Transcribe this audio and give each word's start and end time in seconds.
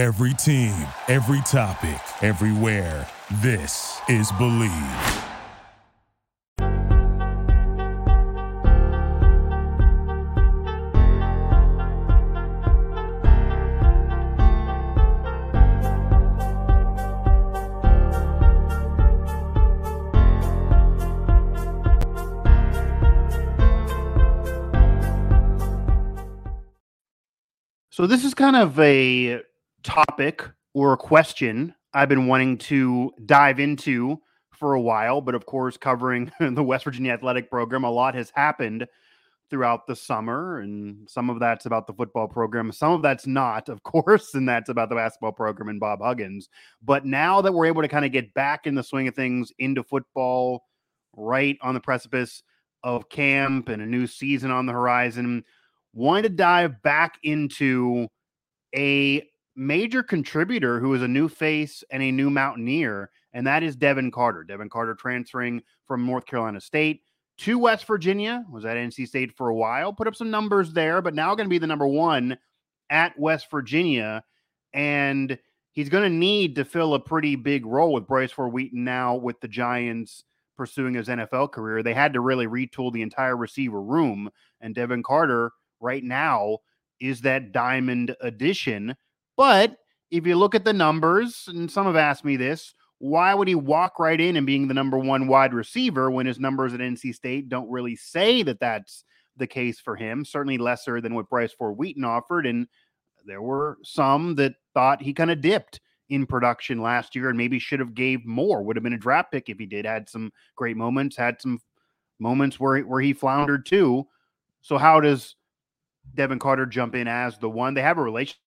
Every 0.00 0.32
team, 0.32 0.72
every 1.08 1.42
topic, 1.42 2.00
everywhere. 2.22 3.06
This 3.42 4.00
is 4.08 4.32
Bleav. 4.32 5.26
So 27.90 28.06
this 28.06 28.24
is 28.24 28.32
kind 28.32 28.56
of 28.56 28.80
a 28.80 29.42
topic 29.82 30.44
or 30.74 30.92
a 30.92 30.96
question 30.96 31.74
I've 31.92 32.08
been 32.08 32.26
wanting 32.26 32.58
to 32.58 33.12
dive 33.26 33.58
into 33.58 34.20
for 34.52 34.74
a 34.74 34.80
while, 34.80 35.20
but 35.20 35.34
of 35.34 35.46
course, 35.46 35.76
covering 35.76 36.30
the 36.40 36.62
West 36.62 36.84
Virginia 36.84 37.12
athletic 37.12 37.50
program, 37.50 37.84
a 37.84 37.90
lot 37.90 38.14
has 38.14 38.30
happened 38.30 38.86
throughout 39.48 39.86
the 39.86 39.96
summer, 39.96 40.60
and 40.60 41.08
some 41.10 41.28
of 41.28 41.40
that's 41.40 41.66
about 41.66 41.86
the 41.86 41.92
football 41.92 42.28
program, 42.28 42.70
some 42.70 42.92
of 42.92 43.02
that's 43.02 43.26
not, 43.26 43.68
of 43.68 43.82
course, 43.82 44.34
and 44.34 44.48
that's 44.48 44.68
about 44.68 44.88
the 44.88 44.94
basketball 44.94 45.32
program 45.32 45.68
and 45.68 45.80
Bob 45.80 46.00
Huggins. 46.00 46.48
But 46.82 47.04
now 47.04 47.40
that 47.40 47.52
we're 47.52 47.66
able 47.66 47.82
to 47.82 47.88
kind 47.88 48.04
of 48.04 48.12
get 48.12 48.32
back 48.34 48.66
in 48.66 48.74
the 48.74 48.82
swing 48.82 49.08
of 49.08 49.14
things 49.14 49.52
into 49.58 49.82
football, 49.82 50.64
right 51.16 51.58
on 51.62 51.74
the 51.74 51.80
precipice 51.80 52.42
of 52.84 53.08
camp 53.08 53.68
and 53.68 53.82
a 53.82 53.86
new 53.86 54.06
season 54.06 54.50
on 54.50 54.66
the 54.66 54.72
horizon, 54.72 55.44
wanted 55.92 56.22
to 56.22 56.28
dive 56.28 56.80
back 56.82 57.18
into 57.24 58.06
a 58.74 59.28
major 59.56 60.02
contributor 60.02 60.80
who 60.80 60.94
is 60.94 61.02
a 61.02 61.08
new 61.08 61.28
face 61.28 61.84
and 61.90 62.02
a 62.02 62.12
new 62.12 62.30
Mountaineer, 62.30 63.10
and 63.32 63.46
that 63.46 63.62
is 63.62 63.76
Devin 63.76 64.10
Carter. 64.10 64.44
Devin 64.44 64.68
Carter 64.68 64.94
transferring 64.94 65.62
from 65.86 66.06
North 66.06 66.26
Carolina 66.26 66.60
State 66.60 67.02
to 67.38 67.58
West 67.58 67.86
Virginia, 67.86 68.44
was 68.50 68.66
at 68.66 68.76
NC 68.76 69.08
State 69.08 69.34
for 69.34 69.48
a 69.48 69.54
while, 69.54 69.94
put 69.94 70.06
up 70.06 70.14
some 70.14 70.30
numbers 70.30 70.74
there, 70.74 71.00
but 71.00 71.14
now 71.14 71.34
going 71.34 71.46
to 71.46 71.50
be 71.50 71.58
the 71.58 71.66
number 71.66 71.86
one 71.86 72.36
at 72.90 73.18
West 73.18 73.50
Virginia. 73.50 74.22
And 74.74 75.38
he's 75.72 75.88
going 75.88 76.04
to 76.04 76.14
need 76.14 76.56
to 76.56 76.66
fill 76.66 76.92
a 76.92 77.00
pretty 77.00 77.36
big 77.36 77.64
role 77.64 77.94
with 77.94 78.06
Bryce 78.06 78.30
Ford 78.30 78.52
Wheaton 78.52 78.84
now 78.84 79.14
with 79.14 79.40
the 79.40 79.48
Giants 79.48 80.22
pursuing 80.54 80.92
his 80.92 81.08
NFL 81.08 81.52
career. 81.52 81.82
They 81.82 81.94
had 81.94 82.12
to 82.12 82.20
really 82.20 82.46
retool 82.46 82.92
the 82.92 83.00
entire 83.00 83.38
receiver 83.38 83.80
room, 83.80 84.28
and 84.60 84.74
Devin 84.74 85.02
Carter 85.02 85.52
right 85.80 86.04
now 86.04 86.58
is 87.00 87.22
that 87.22 87.52
diamond 87.52 88.14
addition. 88.20 88.94
But 89.40 89.78
if 90.10 90.26
you 90.26 90.36
look 90.36 90.54
at 90.54 90.66
the 90.66 90.72
numbers, 90.74 91.46
and 91.48 91.70
some 91.70 91.86
have 91.86 91.96
asked 91.96 92.26
me 92.26 92.36
this, 92.36 92.74
why 92.98 93.32
would 93.32 93.48
he 93.48 93.54
walk 93.54 93.98
right 93.98 94.20
in 94.20 94.36
and 94.36 94.46
being 94.46 94.68
the 94.68 94.74
number 94.74 94.98
one 94.98 95.28
wide 95.28 95.54
receiver 95.54 96.10
when 96.10 96.26
his 96.26 96.38
numbers 96.38 96.74
at 96.74 96.80
NC 96.80 97.14
State 97.14 97.48
don't 97.48 97.70
really 97.70 97.96
say 97.96 98.42
that 98.42 98.60
that's 98.60 99.02
the 99.38 99.46
case 99.46 99.80
for 99.80 99.96
him? 99.96 100.26
Certainly 100.26 100.58
lesser 100.58 101.00
than 101.00 101.14
what 101.14 101.30
Bryce 101.30 101.54
Ford 101.54 101.78
Wheaton 101.78 102.04
offered. 102.04 102.44
And 102.44 102.66
there 103.24 103.40
were 103.40 103.78
some 103.82 104.34
that 104.34 104.56
thought 104.74 105.00
he 105.00 105.14
kind 105.14 105.30
of 105.30 105.40
dipped 105.40 105.80
in 106.10 106.26
production 106.26 106.82
last 106.82 107.16
year 107.16 107.30
and 107.30 107.38
maybe 107.38 107.58
should 107.58 107.80
have 107.80 107.94
gave 107.94 108.26
more. 108.26 108.62
Would 108.62 108.76
have 108.76 108.82
been 108.82 108.92
a 108.92 108.98
draft 108.98 109.32
pick 109.32 109.48
if 109.48 109.58
he 109.58 109.64
did. 109.64 109.86
Had 109.86 110.06
some 110.06 110.30
great 110.54 110.76
moments, 110.76 111.16
had 111.16 111.40
some 111.40 111.62
moments 112.18 112.60
where 112.60 112.80
where 112.80 113.00
he 113.00 113.14
floundered 113.14 113.64
too. 113.64 114.06
So 114.60 114.76
how 114.76 115.00
does 115.00 115.34
Devin 116.14 116.40
Carter 116.40 116.66
jump 116.66 116.94
in 116.94 117.08
as 117.08 117.38
the 117.38 117.48
one. 117.48 117.72
They 117.72 117.80
have 117.80 117.96
a 117.96 118.02
relationship. 118.02 118.42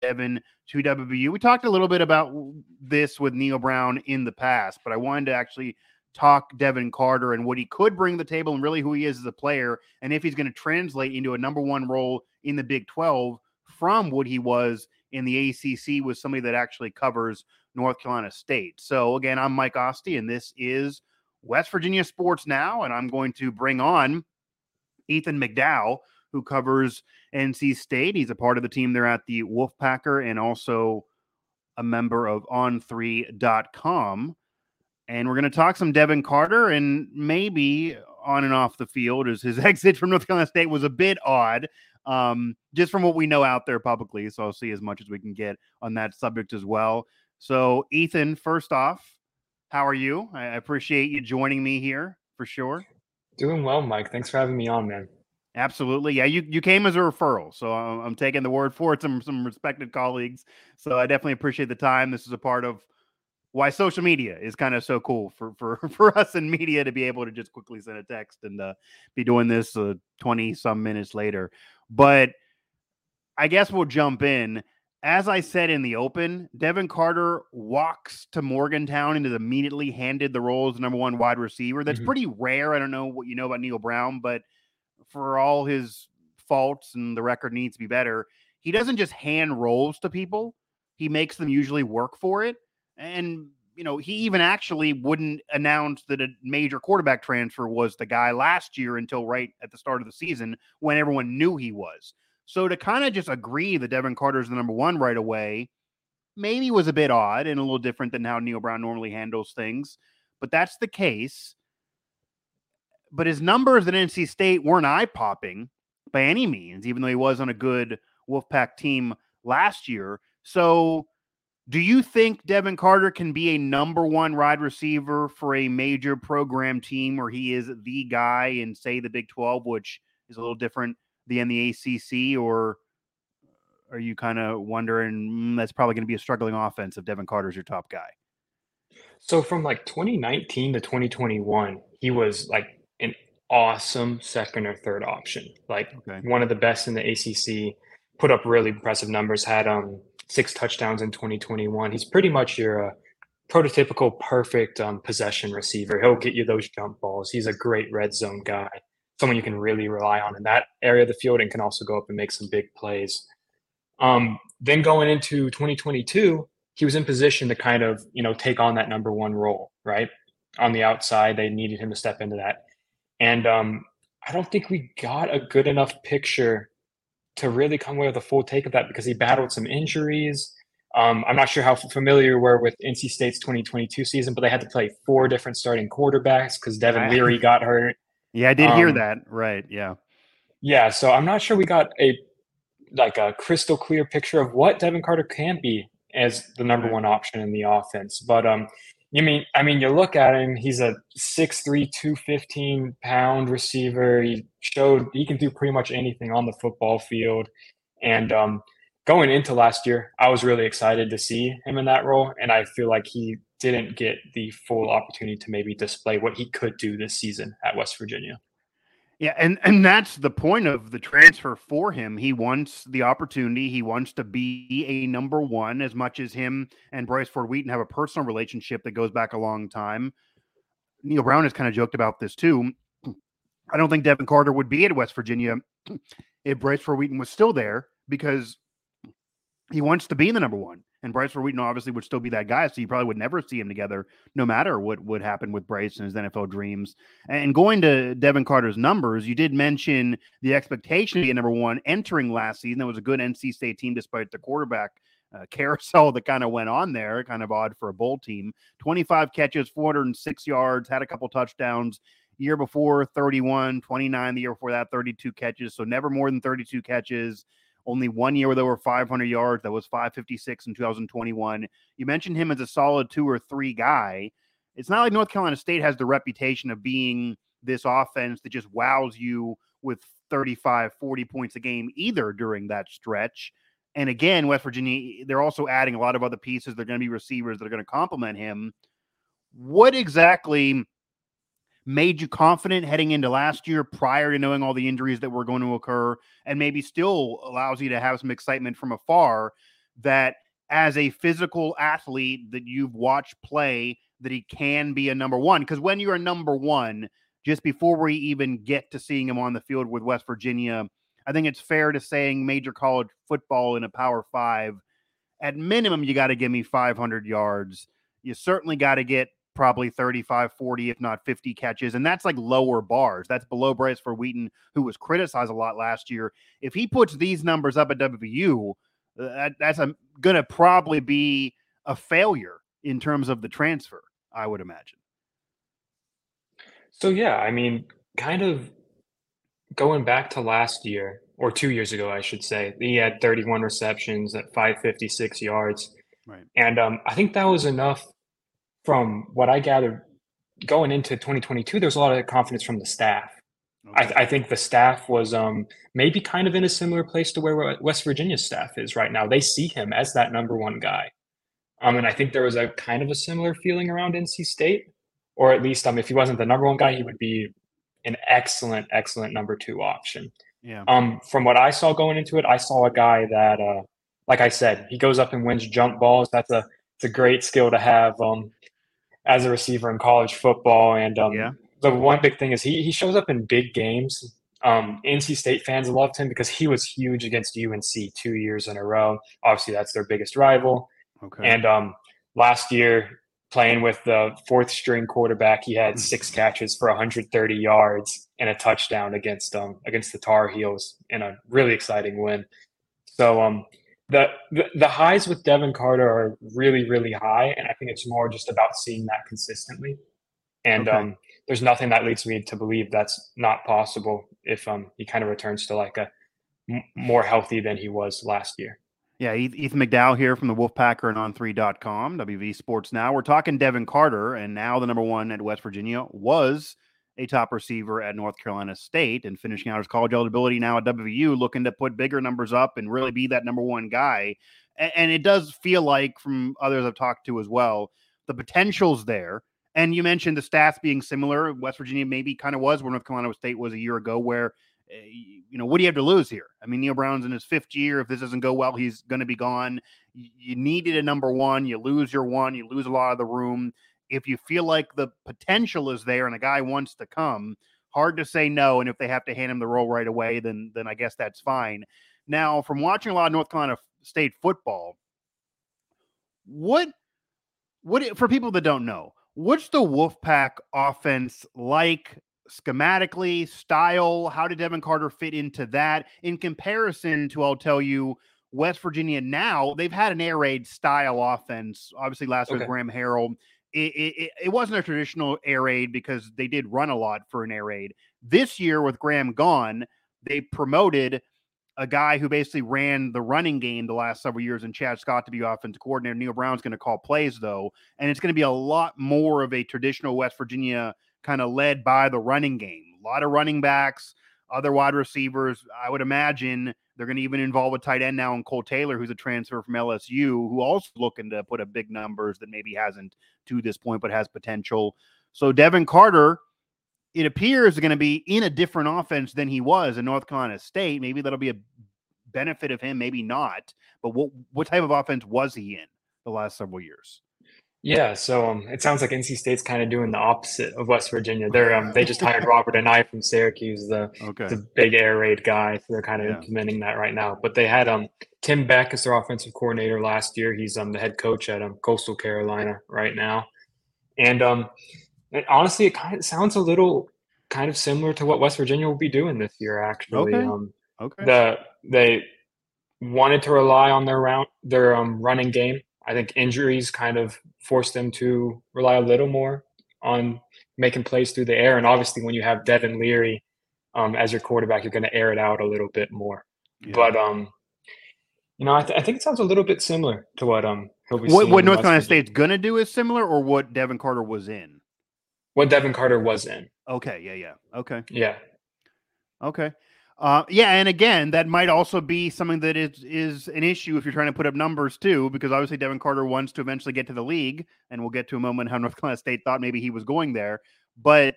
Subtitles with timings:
[0.00, 1.30] Devin to WVU.
[1.30, 2.32] We talked a little bit about
[2.80, 5.76] this with Neal Brown in the past, but I wanted to actually
[6.14, 9.04] talk Devin Carter and what he could bring to the table and really who he
[9.04, 12.24] is as a player and if he's going to translate into a number one role
[12.42, 16.90] in the Big 12 from what he was in the ACC with somebody that actually
[16.90, 17.44] covers
[17.74, 18.74] North Carolina State.
[18.80, 21.02] So again, I'm Mike Asti and this is
[21.42, 24.24] West Virginia Sports Now, and I'm going to bring on
[25.08, 25.98] Ethan McDowell,
[26.32, 27.02] who covers
[27.34, 28.16] NC State.
[28.16, 31.04] He's a part of the team there at the Wolfpacker and also
[31.76, 34.36] a member of on3.com.
[35.08, 39.28] And we're going to talk some Devin Carter and maybe on and off the field
[39.28, 41.66] as his exit from North Carolina State was a bit odd,
[42.06, 44.28] um, just from what we know out there publicly.
[44.30, 47.06] So I'll see as much as we can get on that subject as well.
[47.38, 49.16] So, Ethan, first off,
[49.70, 50.28] how are you?
[50.34, 52.84] I appreciate you joining me here for sure.
[53.38, 54.12] Doing well, Mike.
[54.12, 55.08] Thanks for having me on, man.
[55.54, 56.26] Absolutely, yeah.
[56.26, 59.02] You you came as a referral, so I'm, I'm taking the word for it.
[59.02, 60.44] Some some respected colleagues,
[60.76, 62.10] so I definitely appreciate the time.
[62.12, 62.80] This is a part of
[63.52, 66.92] why social media is kind of so cool for for for us in media to
[66.92, 68.74] be able to just quickly send a text and uh,
[69.16, 71.50] be doing this uh, 20 some minutes later.
[71.90, 72.30] But
[73.36, 74.62] I guess we'll jump in
[75.02, 80.32] as I said in the open, Devin Carter walks to Morgantown and is immediately handed
[80.32, 81.84] the role as number one wide receiver.
[81.84, 82.06] That's mm-hmm.
[82.06, 82.74] pretty rare.
[82.74, 84.42] I don't know what you know about Neal Brown, but
[85.10, 86.08] for all his
[86.48, 88.26] faults and the record needs to be better,
[88.60, 90.54] he doesn't just hand roles to people.
[90.96, 92.56] He makes them usually work for it.
[92.96, 98.06] And, you know, he even actually wouldn't announce that a major quarterback transfer was the
[98.06, 101.72] guy last year until right at the start of the season when everyone knew he
[101.72, 102.14] was.
[102.44, 105.70] So to kind of just agree that Devin Carter is the number one right away,
[106.36, 109.52] maybe was a bit odd and a little different than how Neal Brown normally handles
[109.52, 109.98] things.
[110.40, 111.54] But that's the case.
[113.12, 115.68] But his numbers at NC State weren't eye popping
[116.12, 117.98] by any means, even though he was on a good
[118.28, 120.20] Wolfpack team last year.
[120.42, 121.06] So
[121.68, 126.16] do you think Devin Carter can be a number one wide receiver for a major
[126.16, 130.40] program team where he is the guy in, say, the Big 12, which is a
[130.40, 130.96] little different
[131.26, 132.78] than the ACC, or
[133.92, 137.04] are you kind of wondering mm, that's probably going to be a struggling offense if
[137.04, 138.08] Devin Carter's your top guy?
[139.20, 142.79] So from like 2019 to 2021, he was like
[143.50, 146.26] awesome second or third option, like okay.
[146.28, 147.76] one of the best in the ACC.
[148.18, 149.44] Put up really impressive numbers.
[149.44, 151.92] Had um six touchdowns in 2021.
[151.92, 152.94] He's pretty much your uh,
[153.50, 156.00] prototypical perfect um, possession receiver.
[156.00, 157.30] He'll get you those jump balls.
[157.30, 158.68] He's a great red zone guy
[159.20, 161.84] someone you can really rely on in that area of the field and can also
[161.84, 163.26] go up and make some big plays.
[163.98, 168.58] Um, then going into 2022, he was in position to kind of, you know, take
[168.58, 170.08] on that number one role, right?
[170.58, 172.64] On the outside, they needed him to step into that.
[173.20, 173.84] And um,
[174.26, 176.70] I don't think we got a good enough picture
[177.36, 180.52] to really come away with a full take of that because he battled some injuries.
[180.96, 184.48] Um, I'm not sure how familiar you were with NC State's 2022 season, but they
[184.48, 187.96] had to play four different starting quarterbacks because Devin Leary got hurt.
[188.32, 189.18] Yeah, I did um, hear that.
[189.28, 189.64] Right.
[189.68, 189.94] Yeah.
[190.60, 190.90] Yeah.
[190.90, 192.18] So I'm not sure we got a
[192.92, 197.04] like a crystal clear picture of what Devin Carter can be as the number one
[197.04, 198.20] option in the offense.
[198.20, 198.66] But um,
[199.12, 204.22] you mean I mean you look at him, he's a 6'3", 215 pound receiver.
[204.22, 207.48] He showed he can do pretty much anything on the football field.
[208.02, 208.62] And um,
[209.06, 212.52] going into last year, I was really excited to see him in that role, and
[212.52, 216.76] I feel like he didn't get the full opportunity to maybe display what he could
[216.78, 218.40] do this season at West Virginia.
[219.20, 222.16] Yeah, and and that's the point of the transfer for him.
[222.16, 223.68] He wants the opportunity.
[223.68, 227.70] He wants to be a number one as much as him and Bryce Ford Wheaton
[227.70, 230.14] have a personal relationship that goes back a long time.
[231.02, 232.72] Neil Brown has kind of joked about this too.
[233.70, 235.56] I don't think Devin Carter would be at West Virginia
[236.46, 238.56] if Bryce Ford Wheaton was still there because
[239.70, 240.82] he wants to be the number one.
[241.02, 243.40] And Bryce Ford Wheaton obviously would still be that guy, so you probably would never
[243.40, 246.94] see him together, no matter what would happen with Bryce and his NFL dreams.
[247.28, 251.80] And going to Devin Carter's numbers, you did mention the expectation to be number one
[251.86, 252.78] entering last season.
[252.78, 254.90] That was a good NC State team, despite the quarterback
[255.34, 257.24] uh, carousel that kind of went on there.
[257.24, 258.52] Kind of odd for a bowl team.
[258.78, 262.00] 25 catches, 406 yards, had a couple touchdowns.
[262.38, 264.34] Year before, 31, 29.
[264.34, 265.74] The year before that, 32 catches.
[265.74, 267.44] So never more than 32 catches.
[267.90, 269.62] Only one year where there were 500 yards.
[269.62, 271.66] That was 556 in 2021.
[271.96, 274.30] You mentioned him as a solid two or three guy.
[274.76, 278.72] It's not like North Carolina State has the reputation of being this offense that just
[278.72, 280.00] wows you with
[280.30, 283.52] 35, 40 points a game either during that stretch.
[283.94, 286.74] And again, West Virginia, they're also adding a lot of other pieces.
[286.74, 288.72] They're going to be receivers that are going to complement him.
[289.52, 290.84] What exactly
[291.94, 295.44] made you confident heading into last year prior to knowing all the injuries that were
[295.44, 296.16] going to occur
[296.46, 299.52] and maybe still allows you to have some excitement from afar
[300.00, 300.36] that
[300.68, 305.62] as a physical athlete that you've watched play that he can be a number one?
[305.62, 307.08] Because when you're a number one
[307.44, 310.86] just before we even get to seeing him on the field with west virginia
[311.26, 314.78] i think it's fair to saying major college football in a power five
[315.40, 317.88] at minimum you got to give me 500 yards.
[318.22, 319.28] You certainly got to get
[319.60, 321.94] probably 35, 40, if not 50 catches.
[321.94, 323.26] And that's like lower bars.
[323.28, 326.32] That's below Bryce Ford Wheaton, who was criticized a lot last year.
[326.62, 328.74] If he puts these numbers up at WVU, uh,
[329.22, 329.78] that, that's
[330.22, 331.54] going to probably be
[331.84, 334.02] a failure in terms of the transfer,
[334.34, 334.98] I would imagine.
[336.92, 337.84] So, yeah, I mean,
[338.16, 338.70] kind of
[339.74, 343.60] going back to last year or two years ago, I should say, he had 31
[343.60, 345.94] receptions at 556 yards.
[346.26, 346.44] Right.
[346.56, 348.02] And um, I think that was enough
[348.84, 350.02] from what I gathered
[350.66, 353.30] going into 2022, there's a lot of confidence from the staff.
[353.88, 354.14] Okay.
[354.14, 357.40] I, I, think the staff was um, maybe kind of in a similar place to
[357.40, 359.26] where West Virginia's staff is right now.
[359.26, 361.10] They see him as that number one guy.
[361.80, 364.88] Um, and I think there was a kind of a similar feeling around NC State,
[365.34, 367.48] or at least um, if he wasn't the number one guy, he would be
[368.04, 370.30] an excellent, excellent number two option.
[370.62, 370.84] Yeah.
[370.88, 373.82] Um, from what I saw going into it, I saw a guy that, uh,
[374.28, 376.28] like I said, he goes up and wins jump balls.
[376.30, 376.66] That's a
[376.96, 378.20] it's a great skill to have.
[378.20, 378.50] Um,
[379.26, 380.94] as a receiver in college football.
[380.94, 381.52] And um, yeah.
[381.80, 384.34] the one big thing is he he shows up in big games.
[384.62, 388.76] Um, NC State fans loved him because he was huge against UNC two years in
[388.76, 389.18] a row.
[389.42, 390.88] Obviously, that's their biggest rival.
[391.22, 391.48] Okay.
[391.48, 391.94] And um,
[392.34, 398.28] last year, playing with the fourth string quarterback, he had six catches for 130 yards
[398.38, 402.44] and a touchdown against um against the Tar Heels in a really exciting win.
[403.06, 403.66] So um
[404.10, 408.28] the, the highs with Devin Carter are really really high, and I think it's more
[408.28, 409.96] just about seeing that consistently.
[410.64, 410.96] And okay.
[410.96, 415.24] um, there's nothing that leads me to believe that's not possible if um, he kind
[415.24, 416.10] of returns to like a
[416.70, 418.78] m- more healthy than he was last year.
[419.18, 423.12] Yeah, Ethan McDowell here from the Wolfpacker and on3.com, WV Sports Now.
[423.12, 426.76] We're talking Devin Carter, and now the number one at West Virginia was
[427.18, 430.84] a top receiver at North Carolina State and finishing out his college eligibility now at
[430.84, 434.36] WVU, looking to put bigger numbers up and really be that number one guy.
[434.76, 437.90] And, and it does feel like, from others I've talked to as well,
[438.26, 439.42] the potential's there.
[439.74, 441.52] And you mentioned the stats being similar.
[441.52, 444.54] West Virginia maybe kind of was where North Carolina State was a year ago, where
[444.90, 445.04] eh,
[445.50, 446.46] you know, what do you have to lose here?
[446.62, 448.00] I mean, Neal Brown's in his fifth year.
[448.00, 449.80] If this doesn't go well, he's going to be gone.
[450.14, 451.66] You needed a number one.
[451.66, 452.54] You lose your one.
[452.54, 453.72] You lose a lot of the room
[454.10, 457.56] if you feel like the potential is there and a guy wants to come,
[457.90, 458.80] hard to say no.
[458.80, 461.14] And if they have to hand him the role right away, then then I guess
[461.14, 461.84] that's fine.
[462.26, 464.96] Now, from watching a lot of North Carolina State football,
[466.46, 466.88] what
[467.82, 472.18] what for people that don't know, what's the Wolfpack offense like
[472.50, 474.28] schematically, style?
[474.28, 478.16] How did Devin Carter fit into that in comparison to, I'll tell you,
[478.52, 479.74] West Virginia now?
[479.74, 481.92] They've had an air raid style offense.
[481.96, 482.58] Obviously, last okay.
[482.58, 483.34] year, Graham Harrell.
[483.72, 487.44] It, it, it, wasn't a traditional air raid because they did run a lot for
[487.44, 487.94] an air raid.
[488.22, 489.86] This year, with Graham gone,
[490.24, 491.22] they promoted
[491.76, 495.24] a guy who basically ran the running game the last several years and Chad Scott
[495.24, 496.14] to be offensive coordinator.
[496.14, 499.42] Neal Brown's going to call plays though, and it's going to be a lot more
[499.42, 502.96] of a traditional West Virginia kind of led by the running game.
[503.02, 504.14] A lot of running backs,
[504.52, 505.64] other wide receivers.
[505.82, 508.98] I would imagine they're going to even involve a tight end now in Cole Taylor,
[508.98, 512.74] who's a transfer from LSU, who also looking to put up big numbers that maybe
[512.74, 513.16] hasn't
[513.46, 514.94] to this point, but has potential.
[515.32, 516.40] So Devin Carter,
[517.14, 520.26] it appears is going to be in a different offense than he was in North
[520.26, 521.00] Carolina State.
[521.00, 521.56] Maybe that'll be a
[522.32, 523.72] benefit of him, maybe not.
[524.02, 525.86] But what what type of offense was he in
[526.26, 527.22] the last several years?
[527.82, 531.10] Yeah, so um, it sounds like NC State's kind of doing the opposite of West
[531.10, 531.48] Virginia.
[531.50, 534.48] They're um, they just hired Robert Anae from Syracuse, the okay.
[534.48, 535.78] the big air raid guy.
[535.78, 536.36] So they're kind of yeah.
[536.36, 537.38] implementing that right now.
[537.40, 538.08] But they had um
[538.42, 540.52] Tim Beck as their offensive coordinator last year.
[540.52, 543.46] He's um the head coach at um Coastal Carolina right now,
[544.18, 544.68] and um
[545.32, 547.08] it, honestly, it kind of sounds a little
[547.48, 549.80] kind of similar to what West Virginia will be doing this year.
[549.80, 550.46] Actually, okay.
[550.46, 552.24] um okay the they
[553.00, 557.38] wanted to rely on their round their um running game I think injuries kind of
[557.60, 559.64] forced them to rely a little more
[560.02, 560.40] on
[560.78, 561.76] making plays through the air.
[561.78, 563.42] And obviously, when you have Devin Leary
[563.94, 566.44] um, as your quarterback, you're going to air it out a little bit more.
[566.80, 566.92] Yeah.
[566.94, 567.48] But um,
[568.58, 570.90] you know, I, th- I, think it sounds a little bit similar to what um
[571.08, 574.48] what, what North Carolina State's going to do is similar, or what Devin Carter was
[574.48, 574.80] in.
[575.54, 576.68] What Devin Carter was in.
[576.88, 577.20] Okay.
[577.22, 577.34] Yeah.
[577.34, 577.54] Yeah.
[577.74, 578.02] Okay.
[578.10, 578.36] Yeah.
[579.42, 579.72] Okay.
[580.20, 584.04] Uh, yeah, and again, that might also be something that is is an issue if
[584.04, 587.06] you're trying to put up numbers too, because obviously Devin Carter wants to eventually get
[587.06, 589.80] to the league, and we'll get to a moment how North Carolina State thought maybe
[589.80, 590.60] he was going there,
[591.00, 591.36] but